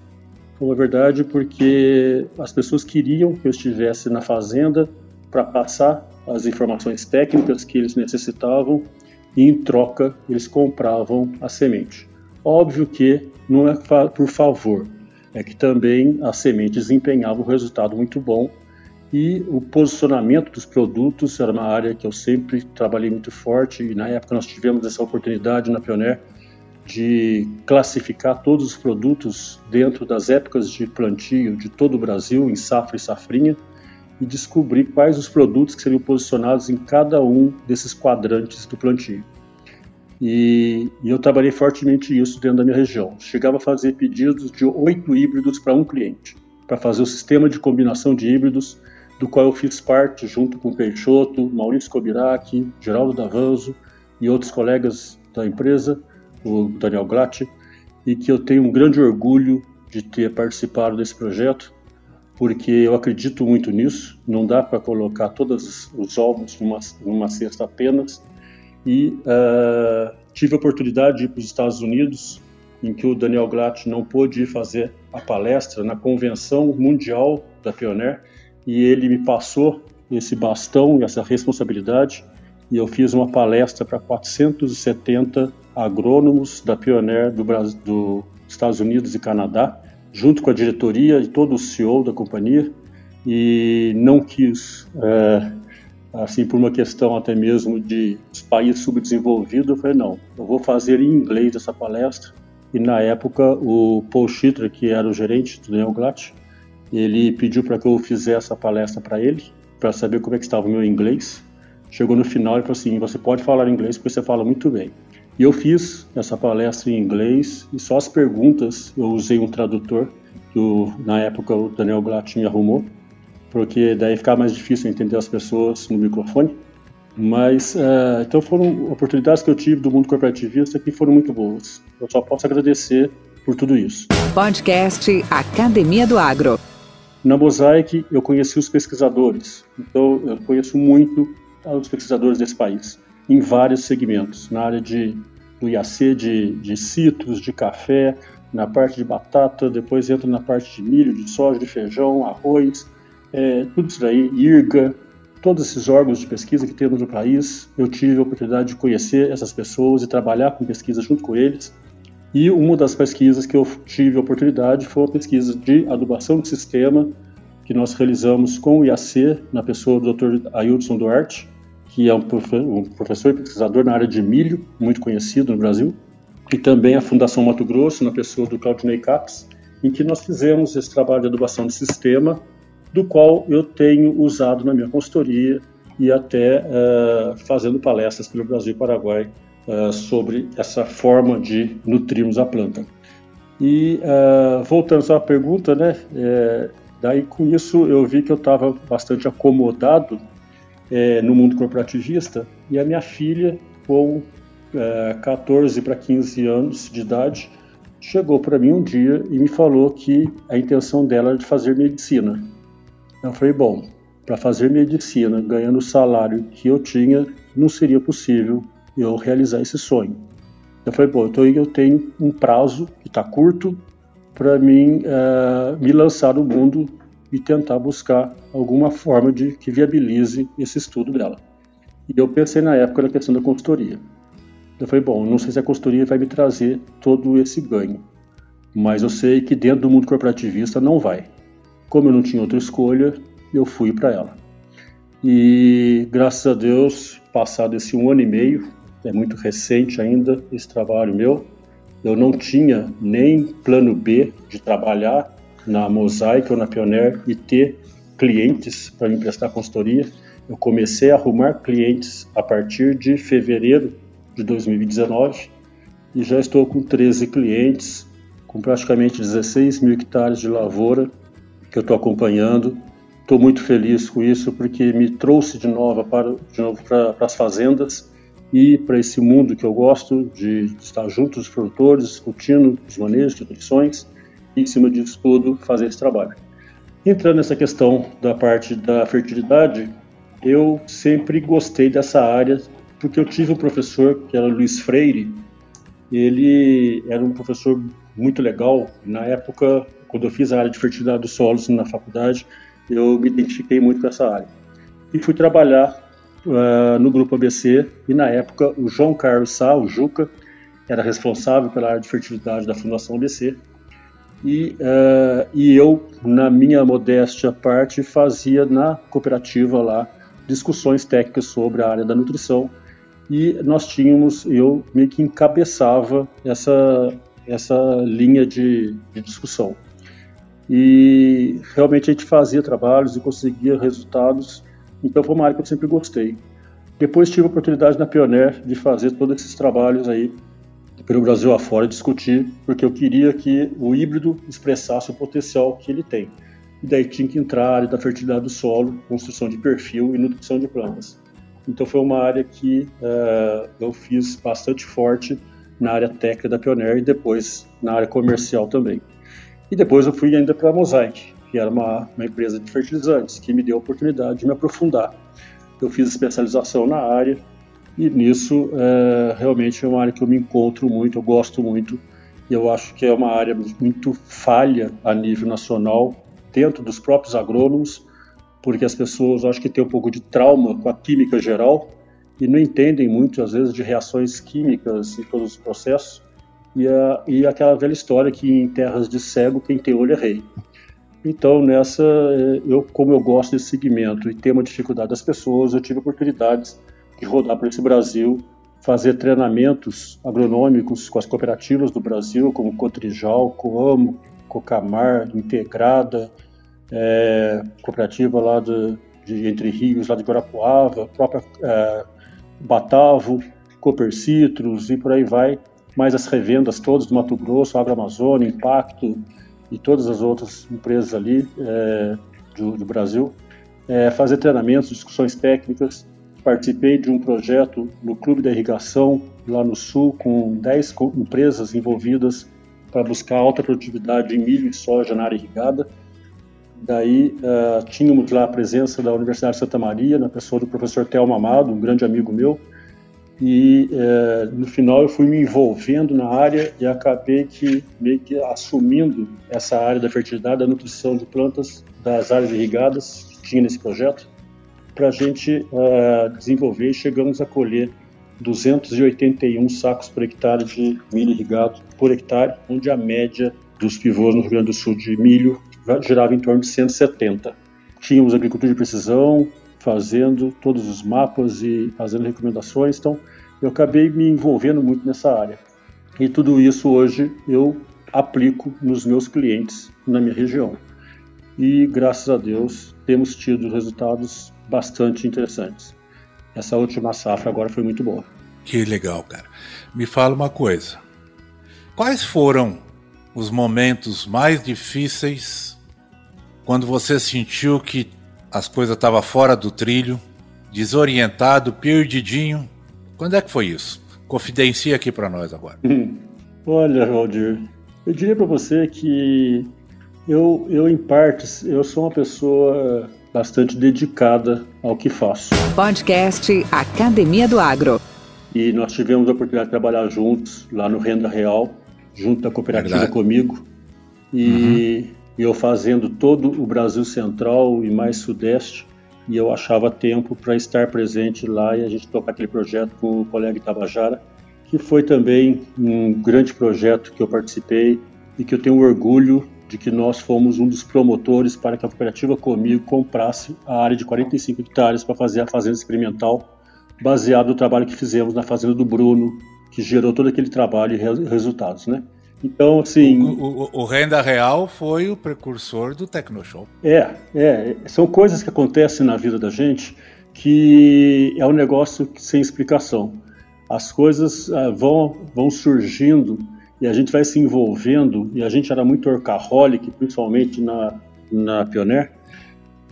[0.57, 4.87] Foi uma verdade porque as pessoas queriam que eu estivesse na fazenda
[5.31, 8.83] para passar as informações técnicas que eles necessitavam
[9.39, 12.09] e, em troca, eles compravam a semente.
[12.43, 13.73] Óbvio que não é
[14.13, 14.85] por favor,
[15.33, 18.49] é que também a semente desempenhava um resultado muito bom
[19.13, 23.95] e o posicionamento dos produtos era uma área que eu sempre trabalhei muito forte e
[23.95, 26.19] na época nós tivemos essa oportunidade na Pioneer
[26.85, 32.57] de classificar todos os produtos dentro das épocas de plantio de todo o Brasil, em
[32.57, 33.55] safra e safrinha,
[34.19, 39.23] e descobrir quais os produtos que seriam posicionados em cada um desses quadrantes do plantio.
[40.21, 43.15] E, e, eu trabalhei fortemente isso dentro da minha região.
[43.19, 46.35] Chegava a fazer pedidos de oito híbridos para um cliente,
[46.67, 48.79] para fazer o sistema de combinação de híbridos,
[49.19, 53.75] do qual eu fiz parte junto com Peixoto, Maurício Kobiraki, Geraldo Davanzo
[54.19, 56.01] e outros colegas da empresa,
[56.43, 57.47] o Daniel Glatt,
[58.05, 61.73] e que eu tenho um grande orgulho de ter participado desse projeto
[62.39, 64.17] porque eu acredito muito nisso.
[64.25, 68.23] Não dá para colocar todos os ovos numa, numa cesta apenas.
[68.85, 72.41] E uh, tive a oportunidade de ir para os Estados Unidos,
[72.81, 77.73] em que o Daniel Glatt não pôde ir fazer a palestra na Convenção Mundial da
[77.73, 78.23] Pioneer,
[78.65, 82.23] e ele me passou esse bastão e essa responsabilidade,
[82.71, 89.13] e eu fiz uma palestra para 470 agrônomos da Pioneer do Brasil, dos Estados Unidos
[89.13, 89.77] e Canadá,
[90.11, 92.71] junto com a diretoria e todo o CEO da companhia,
[93.25, 95.51] e não quis, é,
[96.13, 98.17] assim, por uma questão até mesmo de
[98.49, 102.33] país subdesenvolvido, eu falei, não, eu vou fazer em inglês essa palestra.
[102.73, 106.33] E na época, o Paul Schitter, que era o gerente do Daniel Glatt,
[106.91, 109.43] ele pediu para que eu fizesse a palestra para ele,
[109.79, 111.43] para saber como é que estava o meu inglês.
[111.91, 114.91] Chegou no final e falou assim, você pode falar inglês porque você fala muito bem.
[115.39, 120.09] E eu fiz essa palestra em inglês e só as perguntas eu usei um tradutor,
[120.51, 122.83] que o, na época o Daniel Glatt me arrumou,
[123.49, 126.57] porque daí ficava mais difícil entender as pessoas no microfone.
[127.15, 131.81] Mas, uh, então foram oportunidades que eu tive do mundo corporativista que foram muito boas.
[132.01, 133.09] Eu só posso agradecer
[133.45, 134.09] por tudo isso.
[134.33, 136.59] Podcast Academia do Agro.
[137.23, 141.33] Na Mosaic, eu conheci os pesquisadores, então eu conheço muito
[141.65, 142.99] os pesquisadores desse país
[143.29, 145.15] em vários segmentos, na área de,
[145.59, 148.15] do IAC de, de citros, de café,
[148.51, 152.87] na parte de batata, depois entra na parte de milho, de soja, de feijão, arroz,
[153.31, 154.95] é, tudo isso daí, IRGA,
[155.41, 159.31] todos esses órgãos de pesquisa que temos no país, eu tive a oportunidade de conhecer
[159.31, 161.73] essas pessoas e trabalhar com pesquisa junto com eles.
[162.33, 166.47] E uma das pesquisas que eu tive a oportunidade foi a pesquisa de adubação de
[166.47, 167.09] sistema
[167.65, 170.47] que nós realizamos com o IAC, na pessoa do Dr.
[170.53, 171.47] Ailton Duarte,
[171.89, 175.93] que é um, professor e pesquisador na área de milho, muito conhecido no Brasil,
[176.53, 179.47] e também a Fundação Mato Grosso, na pessoa do Claudinei Caps,
[179.83, 182.39] em que nós fizemos esse trabalho de adubação de sistema,
[182.93, 185.59] do qual eu tenho usado na minha consultoria
[185.99, 189.29] e até uh, fazendo palestras pelo Brasil e Paraguai
[189.67, 192.85] uh, sobre essa forma de nutrirmos a planta.
[193.59, 196.69] E uh, voltando à pergunta, né, é,
[197.01, 200.19] daí com isso eu vi que eu estava bastante acomodado
[200.91, 204.21] é, no mundo corporativista e a minha filha, com
[204.73, 207.49] é, 14 para 15 anos de idade,
[207.99, 211.75] chegou para mim um dia e me falou que a intenção dela era de fazer
[211.75, 212.41] medicina.
[213.23, 213.87] Eu falei, bom,
[214.25, 217.25] para fazer medicina, ganhando o salário que eu tinha,
[217.55, 218.63] não seria possível
[218.97, 220.15] eu realizar esse sonho.
[220.85, 223.77] Eu falei, bom, então eu tenho um prazo que está curto
[224.33, 226.85] para mim uh, me lançar no mundo
[227.31, 231.37] e tentar buscar alguma forma de que viabilize esse estudo dela.
[232.07, 233.99] E eu pensei na época na questão da consultoria.
[234.79, 238.03] Eu falei, bom, não sei se a consultoria vai me trazer todo esse ganho,
[238.73, 241.25] mas eu sei que dentro do mundo corporativista não vai.
[241.89, 243.13] Como eu não tinha outra escolha,
[243.53, 244.37] eu fui para ela.
[245.23, 248.67] E graças a Deus, passado esse um ano e meio,
[249.03, 251.45] é muito recente ainda esse trabalho meu,
[252.03, 255.35] eu não tinha nem plano B de trabalhar
[255.69, 257.79] na Mosaic ou na Pioneer e ter
[258.17, 260.05] clientes para me prestar consultoria.
[260.49, 263.93] Eu comecei a arrumar clientes a partir de fevereiro
[264.35, 265.49] de 2019
[266.15, 268.07] e já estou com 13 clientes,
[268.47, 271.09] com praticamente 16 mil hectares de lavoura
[271.71, 272.75] que eu estou acompanhando.
[273.21, 277.35] Estou muito feliz com isso porque me trouxe de novo para, de novo para, as
[277.35, 278.11] fazendas
[278.51, 283.35] e para esse mundo que eu gosto de estar junto dos produtores, discutindo os manejos
[283.35, 284.07] de nutrições
[284.61, 286.35] em cima disso tudo, fazer esse trabalho.
[287.05, 289.89] Entrando nessa questão da parte da fertilidade,
[290.43, 292.61] eu sempre gostei dessa área,
[292.99, 295.33] porque eu tive um professor, que era Luiz Freire,
[296.11, 297.81] ele era um professor
[298.15, 298.89] muito legal.
[299.05, 302.45] Na época, quando eu fiz a área de fertilidade dos solos na faculdade,
[302.89, 304.47] eu me identifiquei muito com essa área.
[305.13, 306.11] E fui trabalhar
[306.45, 310.29] uh, no Grupo ABC, e na época o João Carlos Sá, o Juca,
[310.87, 313.55] era responsável pela área de fertilidade da Fundação ABC,
[314.43, 320.07] e, uh, e eu, na minha modéstia parte, fazia na cooperativa lá
[320.47, 322.69] discussões técnicas sobre a área da nutrição
[323.29, 327.13] e nós tínhamos, eu meio que encabeçava essa,
[327.45, 329.75] essa linha de, de discussão.
[330.67, 334.63] E realmente a gente fazia trabalhos e conseguia resultados,
[335.03, 336.37] então foi uma área que eu sempre gostei.
[336.97, 340.33] Depois tive a oportunidade na Pioneer de fazer todos esses trabalhos aí
[341.05, 346.03] pelo Brasil afora, discutir, porque eu queria que o híbrido expressasse o potencial que ele
[346.03, 346.29] tem.
[346.81, 350.17] E daí tinha que entrar a área da fertilidade do solo, construção de perfil e
[350.17, 351.19] nutrição de plantas.
[351.67, 355.37] Então foi uma área que uh, eu fiz bastante forte
[355.79, 359.01] na área técnica da Pioneer e depois na área comercial também.
[359.71, 363.39] E depois eu fui ainda para a Mosaic, que era uma, uma empresa de fertilizantes,
[363.39, 365.13] que me deu a oportunidade de me aprofundar.
[365.81, 367.37] Eu fiz especialização na área
[367.97, 371.99] e nisso uh, realmente é uma área que eu me encontro muito, eu gosto muito
[372.49, 376.15] e eu acho que é uma área muito falha a nível nacional
[376.51, 378.07] dentro dos próprios agrônomos
[378.61, 381.89] porque as pessoas acho que têm um pouco de trauma com a química geral
[382.39, 386.21] e não entendem muito, às vezes, de reações químicas e todos os processos.
[386.75, 390.15] E, a, e aquela velha história que em terras de cego, quem tem olho é
[390.15, 390.43] rei.
[391.25, 392.03] Então, nessa,
[392.65, 396.79] eu, como eu gosto desse segmento e tenho uma dificuldade das pessoas, eu tive oportunidades
[397.25, 398.39] rodar por esse Brasil,
[398.81, 406.31] fazer treinamentos agronômicos com as cooperativas do Brasil, como Cotrijal, Coamo, Cocamar, Integrada,
[406.91, 412.05] é, cooperativa lá de, de, Entre Rios, lá de Guarapuava, própria é,
[412.59, 413.43] Batavo,
[413.79, 415.59] Cooper Citrus e por aí vai,
[415.95, 419.17] mais as revendas todas do Mato Grosso, Agroamazônia, Impacto
[419.71, 422.17] e todas as outras empresas ali é,
[422.57, 423.33] do, do, Brasil,
[423.87, 426.07] é, fazer treinamentos, discussões técnicas.
[426.43, 432.47] Participei de um projeto no Clube da Irrigação, lá no Sul, com 10 empresas envolvidas
[432.91, 435.87] para buscar alta produtividade em milho e soja na área irrigada.
[436.81, 441.05] Daí uh, tínhamos lá a presença da Universidade de Santa Maria, na pessoa do professor
[441.05, 442.59] Telmo Amado, um grande amigo meu.
[443.41, 448.41] E uh, no final eu fui me envolvendo na área e acabei que meio que
[448.43, 453.79] assumindo essa área da fertilidade, da nutrição de plantas das áreas irrigadas que tinha nesse
[453.79, 454.27] projeto,
[454.99, 457.89] para a gente uh, desenvolver e chegamos a colher
[458.41, 464.41] 281 sacos por hectare de milho irrigado por hectare, onde a média dos pivôs no
[464.41, 465.61] Rio Grande do Sul de milho
[466.05, 467.55] girava em torno de 170.
[468.01, 469.47] Tínhamos agricultura de precisão,
[469.79, 473.17] fazendo todos os mapas e fazendo recomendações, então
[473.61, 475.57] eu acabei me envolvendo muito nessa área.
[476.19, 477.77] E tudo isso hoje eu
[478.11, 480.73] aplico nos meus clientes na minha região.
[481.57, 485.95] E graças a Deus temos tido resultados bastante interessantes.
[486.55, 488.23] Essa última safra agora foi muito boa.
[488.63, 489.45] Que legal, cara.
[489.93, 490.99] Me fala uma coisa.
[491.95, 492.79] Quais foram
[493.33, 495.77] os momentos mais difíceis
[496.65, 498.09] quando você sentiu que
[498.51, 500.19] as coisas estavam fora do trilho,
[500.71, 502.69] desorientado, perdidinho?
[503.17, 504.01] Quando é que foi isso?
[504.27, 505.79] Confidencia aqui para nós agora.
[506.65, 507.59] Olha, Valdir,
[508.05, 509.65] eu diria para você que
[510.27, 515.49] eu, eu, em partes, eu sou uma pessoa bastante dedicada ao que faço.
[515.75, 518.01] Podcast Academia do Agro.
[518.53, 521.73] E nós tivemos a oportunidade de trabalhar juntos lá no Renda Real,
[522.15, 523.13] junto da cooperativa Verdade.
[523.13, 523.63] comigo.
[524.33, 528.85] E uhum eu fazendo todo o Brasil Central e mais Sudeste,
[529.27, 533.21] e eu achava tempo para estar presente lá e a gente tocar aquele projeto com
[533.21, 534.21] o colega Itabajara,
[534.65, 537.99] que foi também um grande projeto que eu participei
[538.37, 541.89] e que eu tenho orgulho de que nós fomos um dos promotores para que a
[541.89, 546.59] cooperativa comigo comprasse a área de 45 hectares para fazer a fazenda experimental,
[547.01, 549.31] baseado no trabalho que fizemos na fazenda do Bruno,
[549.71, 552.01] que gerou todo aquele trabalho e resultados, né?
[552.43, 553.21] Então, assim.
[553.21, 556.67] O, o, o, Renda Real foi o precursor do Tecnoshow.
[556.83, 557.75] É, é.
[557.85, 559.95] São coisas que acontecem na vida da gente
[560.33, 563.13] que é um negócio sem explicação.
[563.69, 566.39] As coisas uh, vão, vão surgindo
[566.81, 570.93] e a gente vai se envolvendo, e a gente era muito orcaholic, principalmente na,
[571.31, 572.11] na Pioneer,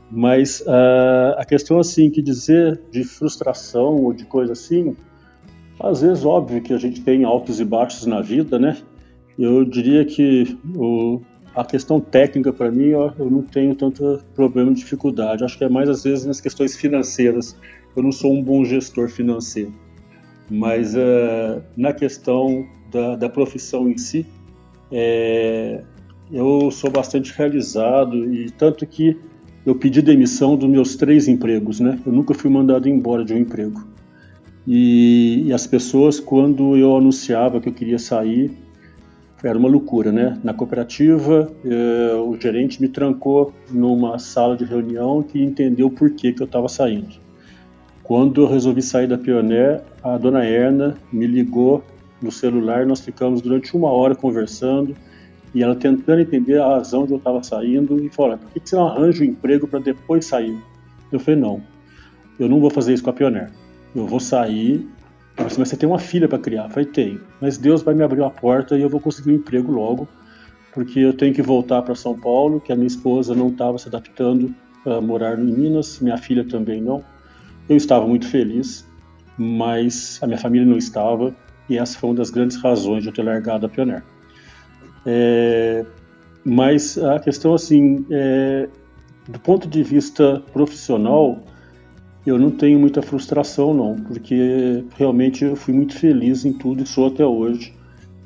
[0.10, 4.96] mas uh, a questão assim, que dizer de frustração ou de coisa assim,
[5.80, 8.78] às vezes óbvio que a gente tem altos e baixos na vida, né?
[9.38, 11.22] Eu diria que o,
[11.56, 15.44] a questão técnica para mim eu, eu, não tenho tanto problema de dificuldade.
[15.44, 17.56] Acho que é mais às vezes nas questões financeiras.
[17.96, 19.74] Eu não sou um bom gestor financeiro,
[20.50, 24.26] mas uh, na questão da, da, profissão em si,
[24.92, 25.84] é,
[26.32, 29.18] eu sou bastante realizado e tanto que
[29.66, 32.00] eu pedi demissão dos meus três empregos, né?
[32.06, 33.86] Eu nunca fui mandado embora de um emprego.
[34.66, 38.52] E, e as pessoas, quando eu anunciava que eu queria sair,
[39.44, 40.40] era uma loucura, né?
[40.44, 46.34] Na cooperativa, eh, o gerente me trancou numa sala de reunião que entendeu por que,
[46.34, 47.27] que eu estava saindo.
[48.08, 51.84] Quando eu resolvi sair da Pioneer, a dona Erna me ligou
[52.22, 54.96] no celular, nós ficamos durante uma hora conversando
[55.54, 58.78] e ela tentando entender a razão de eu estava saindo e falou: por que, você
[58.78, 60.58] não arranja um emprego para depois sair?
[61.12, 61.62] Eu falei: não,
[62.40, 63.52] eu não vou fazer isso com a Pioneer.
[63.94, 64.88] Eu vou sair
[65.36, 66.64] ela mas você tem uma filha para criar.
[66.64, 67.22] Eu falei, tenho.
[67.40, 70.08] Mas Deus vai me abrir a porta e eu vou conseguir um emprego logo,
[70.74, 73.88] porque eu tenho que voltar para São Paulo, que a minha esposa não estava se
[73.88, 74.54] adaptando
[74.86, 77.04] a morar em Minas, minha filha também não.
[77.70, 78.88] Eu estava muito feliz,
[79.38, 81.36] mas a minha família não estava,
[81.70, 84.04] e essa foi uma das grandes razões de eu ter largado a Pioneer.
[85.06, 85.86] É,
[86.46, 88.70] mas a questão, assim, é,
[89.28, 91.40] do ponto de vista profissional,
[92.26, 96.86] eu não tenho muita frustração, não, porque realmente eu fui muito feliz em tudo e
[96.86, 97.74] sou até hoje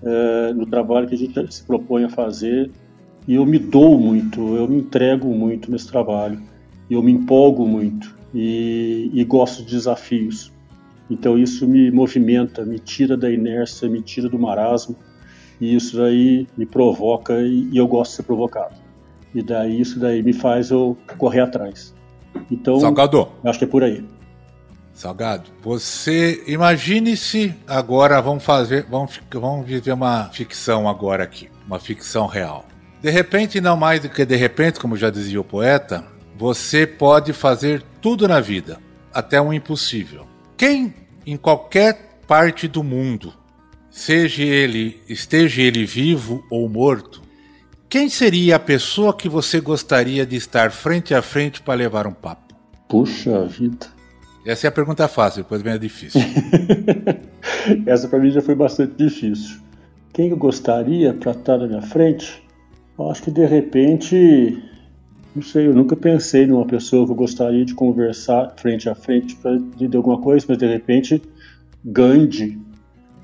[0.04, 2.72] é, no trabalho que a gente se propõe a fazer.
[3.28, 6.42] E eu me dou muito, eu me entrego muito nesse trabalho,
[6.90, 10.52] eu me empolgo muito e, e gosto de desafios.
[11.10, 14.96] Então isso me movimenta, me tira da inércia, me tira do marasmo
[15.60, 18.76] e isso daí me provoca e, eu gosto de ser provocado.
[19.34, 21.94] E daí isso daí me faz eu correr atrás.
[22.50, 23.28] Então, Salgado.
[23.44, 24.04] acho que é por aí.
[24.94, 32.28] Salgado, você imagine-se agora vamos fazer, vamos, vamos viver uma ficção agora aqui, uma ficção
[32.28, 32.66] real.
[33.02, 36.04] De repente, não mais do que de repente, como já dizia o poeta,
[36.42, 38.80] você pode fazer tudo na vida,
[39.14, 40.26] até um impossível.
[40.58, 40.92] Quem
[41.24, 43.32] em qualquer parte do mundo,
[43.92, 47.22] seja ele, esteja ele vivo ou morto,
[47.88, 52.12] quem seria a pessoa que você gostaria de estar frente a frente para levar um
[52.12, 52.56] papo?
[52.90, 53.86] Puxa vida.
[54.44, 56.22] Essa é a pergunta fácil, depois vem a difícil.
[57.86, 59.62] Essa para mim já foi bastante difícil.
[60.12, 62.44] Quem eu gostaria para estar na minha frente?
[62.98, 64.71] Eu acho que de repente,
[65.36, 69.36] não sei, eu nunca pensei numa pessoa que eu gostaria de conversar frente a frente
[69.38, 71.22] para dizer alguma coisa, mas de repente,
[71.86, 72.60] Gandhi,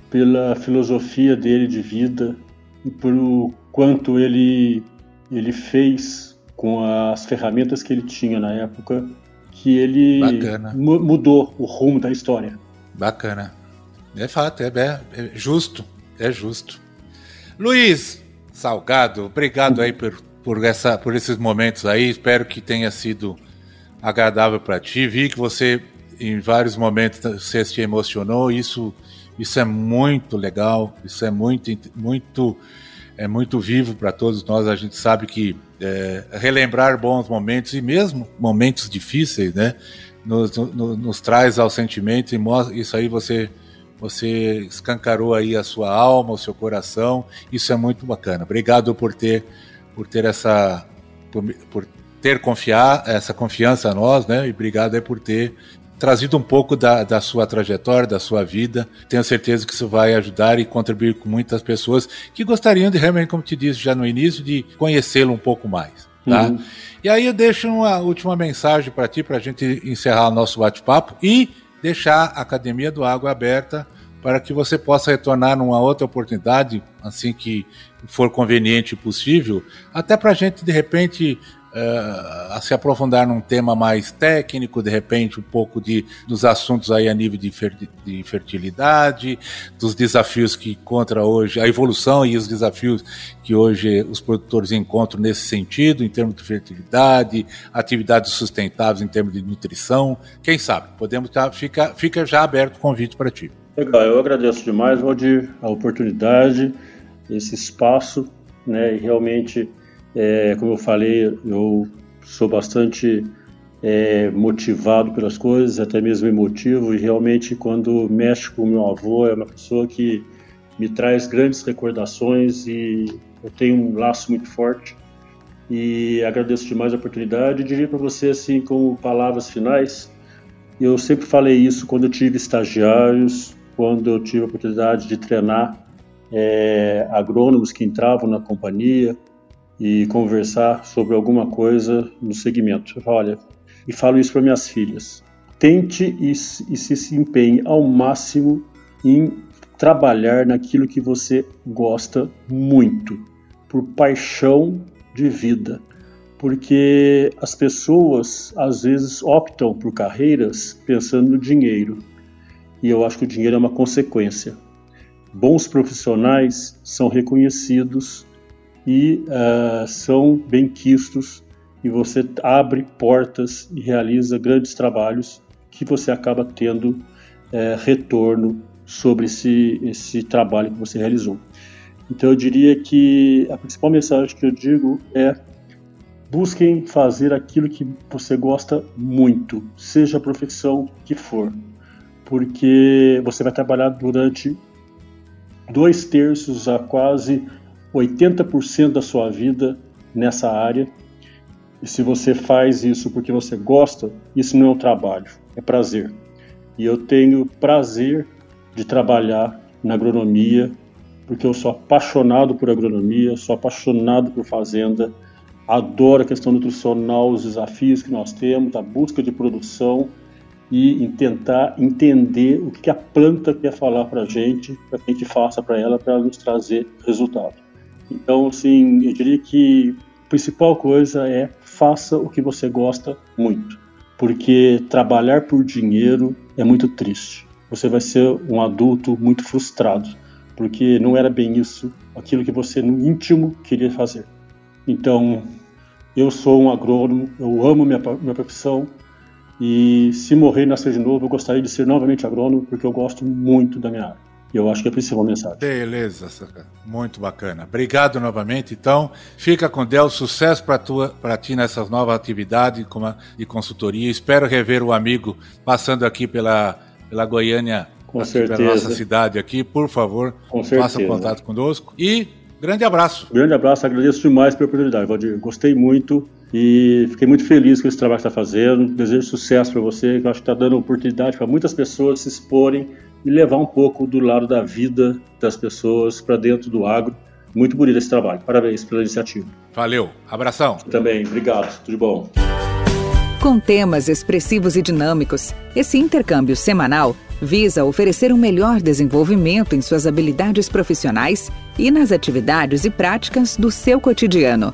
[0.10, 2.36] pela filosofia dele de vida
[2.86, 4.82] e pelo quanto ele,
[5.30, 9.06] ele fez com as ferramentas que ele tinha na época,
[9.52, 10.22] que ele
[10.74, 12.58] mudou o rumo da história.
[12.94, 13.54] Bacana.
[14.16, 15.84] É fato, é, é, é justo,
[16.18, 16.80] é justo.
[17.60, 22.10] Luiz Salgado, obrigado aí por, por, essa, por esses momentos aí.
[22.10, 23.36] Espero que tenha sido
[24.02, 25.06] agradável para ti.
[25.06, 25.84] Vi que você,
[26.18, 28.50] em vários momentos, você se emocionou.
[28.50, 28.94] Isso,
[29.38, 30.98] isso é muito legal.
[31.04, 32.56] Isso é muito, muito
[33.18, 34.70] é muito vivo para todos nós.
[34.70, 39.76] A gente sabe que é, relembrar bons momentos e mesmo momentos difíceis, né,
[40.26, 43.50] nos, nos, nos traz ao sentimento e mostra, isso aí você
[44.00, 47.26] você escancarou aí a sua alma, o seu coração.
[47.52, 48.44] Isso é muito bacana.
[48.44, 49.44] Obrigado por ter
[49.98, 50.86] por ter essa
[51.32, 51.88] por, por
[52.22, 54.48] ter confiar essa confiança a nós, né?
[54.48, 55.56] E obrigado aí por ter
[55.98, 58.88] trazido um pouco da, da sua trajetória, da sua vida.
[59.10, 63.30] Tenho certeza que isso vai ajudar e contribuir com muitas pessoas que gostariam de realmente,
[63.30, 66.08] como te disse já no início, de conhecê-lo um pouco mais.
[66.24, 66.44] Tá?
[66.44, 66.60] Uhum.
[67.04, 70.60] E aí eu deixo uma última mensagem para ti, para a gente encerrar o nosso
[70.60, 71.50] bate-papo e
[71.82, 73.88] deixar a Academia do Água aberta
[74.22, 77.66] para que você possa retornar numa outra oportunidade, assim que
[78.06, 79.64] for conveniente e possível,
[79.94, 81.40] até para a gente, de repente,
[81.78, 87.08] uh, se aprofundar num tema mais técnico, de repente um pouco de, dos assuntos aí
[87.08, 89.38] a nível de, fer, de fertilidade,
[89.80, 93.04] dos desafios que encontra hoje, a evolução e os desafios
[93.44, 99.34] que hoje os produtores encontram nesse sentido, em termos de fertilidade, atividades sustentáveis em termos
[99.34, 100.18] de nutrição.
[100.42, 100.90] Quem sabe?
[100.98, 103.52] Podemos estar, fica, fica já aberto o convite para ti.
[103.78, 106.74] Legal, eu agradeço demais, Valdir, a oportunidade,
[107.30, 108.28] esse espaço,
[108.66, 109.70] né, e realmente
[110.16, 111.88] é, como eu falei, eu
[112.26, 113.24] sou bastante
[113.84, 119.36] é, motivado pelas coisas, até mesmo emotivo, e realmente quando mexo com meu avô, é
[119.36, 120.24] uma pessoa que
[120.80, 123.06] me traz grandes recordações e
[123.44, 124.96] eu tenho um laço muito forte.
[125.70, 127.62] E agradeço demais a oportunidade.
[127.62, 130.10] E diria para você, assim, como palavras finais,
[130.80, 135.88] eu sempre falei isso quando eu tive estagiários, quando eu tive a oportunidade de treinar
[136.30, 139.16] é, agrônomos que entravam na companhia,
[139.80, 143.02] e conversar sobre alguma coisa no segmento.
[143.06, 143.38] Olha,
[143.88, 145.24] e falo isso para minhas filhas.
[145.60, 146.36] Tente e, e
[146.78, 148.64] se empenhe ao máximo
[149.04, 149.32] em
[149.78, 153.20] trabalhar naquilo que você gosta muito,
[153.70, 154.82] por paixão
[155.14, 155.80] de vida.
[156.38, 161.98] Porque as pessoas às vezes optam por carreiras pensando no dinheiro.
[162.82, 164.56] E eu acho que o dinheiro é uma consequência.
[165.34, 168.26] Bons profissionais são reconhecidos
[168.86, 171.44] e uh, são benquistos
[171.84, 177.00] e você abre portas e realiza grandes trabalhos que você acaba tendo
[177.52, 181.38] é, retorno sobre esse, esse trabalho que você realizou.
[182.10, 185.36] Então eu diria que a principal mensagem que eu digo é
[186.32, 191.54] busquem fazer aquilo que você gosta muito, seja a profissão que for,
[192.28, 194.56] porque você vai trabalhar durante
[195.72, 197.48] dois terços a quase
[197.94, 199.80] 80% da sua vida
[200.14, 200.88] nessa área.
[201.82, 206.14] E se você faz isso porque você gosta, isso não é um trabalho, é prazer.
[206.78, 208.28] E eu tenho prazer
[208.76, 210.70] de trabalhar na agronomia,
[211.26, 215.14] porque eu sou apaixonado por agronomia, sou apaixonado por fazenda,
[215.66, 220.10] adoro a questão nutricional, os desafios que nós temos, a busca de produção
[220.70, 225.12] e em tentar entender o que a planta quer falar para a gente, para que
[225.12, 227.56] a gente faça para ela, para nos trazer resultado.
[228.12, 229.96] Então, assim, eu diria que
[230.26, 233.88] a principal coisa é faça o que você gosta muito
[234.18, 237.48] porque trabalhar por dinheiro é muito triste.
[237.70, 240.10] Você vai ser um adulto muito frustrado,
[240.56, 244.26] porque não era bem isso, aquilo que você no íntimo queria fazer.
[244.88, 245.44] Então,
[246.16, 248.88] eu sou um agrônomo, eu amo minha, minha profissão
[249.60, 252.92] e se morrer e nascer de novo, eu gostaria de ser novamente agrônomo, porque eu
[252.92, 254.28] gosto muito da minha área.
[254.54, 255.58] E eu acho que é a principal mensagem.
[255.60, 256.28] Beleza,
[256.86, 257.64] muito bacana.
[257.68, 258.74] Obrigado novamente.
[258.74, 262.86] Então, fica com Deus, sucesso para ti nessas novas atividades
[263.38, 264.10] de consultoria.
[264.10, 265.36] Espero rever o amigo
[265.66, 266.80] passando aqui pela,
[267.10, 268.56] pela Goiânia, com certeza.
[268.56, 269.66] pela nossa cidade aqui.
[269.66, 271.94] Por favor, com faça contato conosco.
[271.98, 272.30] E
[272.62, 273.28] grande abraço.
[273.34, 275.38] Grande abraço, agradeço demais pela oportunidade, Valdir.
[275.40, 278.88] Gostei muito e fiquei muito feliz com esse trabalho que está fazendo.
[278.88, 282.30] Desejo sucesso para você, que eu acho que está dando oportunidade para muitas pessoas se
[282.30, 282.88] exporem
[283.26, 287.16] e levar um pouco do lado da vida das pessoas para dentro do agro.
[287.54, 288.40] Muito bonito esse trabalho.
[288.46, 289.48] Parabéns pela iniciativa.
[289.74, 290.10] Valeu.
[290.30, 290.78] Abração.
[290.90, 291.26] Também.
[291.26, 291.80] Obrigado.
[291.80, 292.30] Tudo de bom.
[293.42, 300.08] Com temas expressivos e dinâmicos, esse intercâmbio semanal visa oferecer um melhor desenvolvimento em suas
[300.08, 304.74] habilidades profissionais e nas atividades e práticas do seu cotidiano.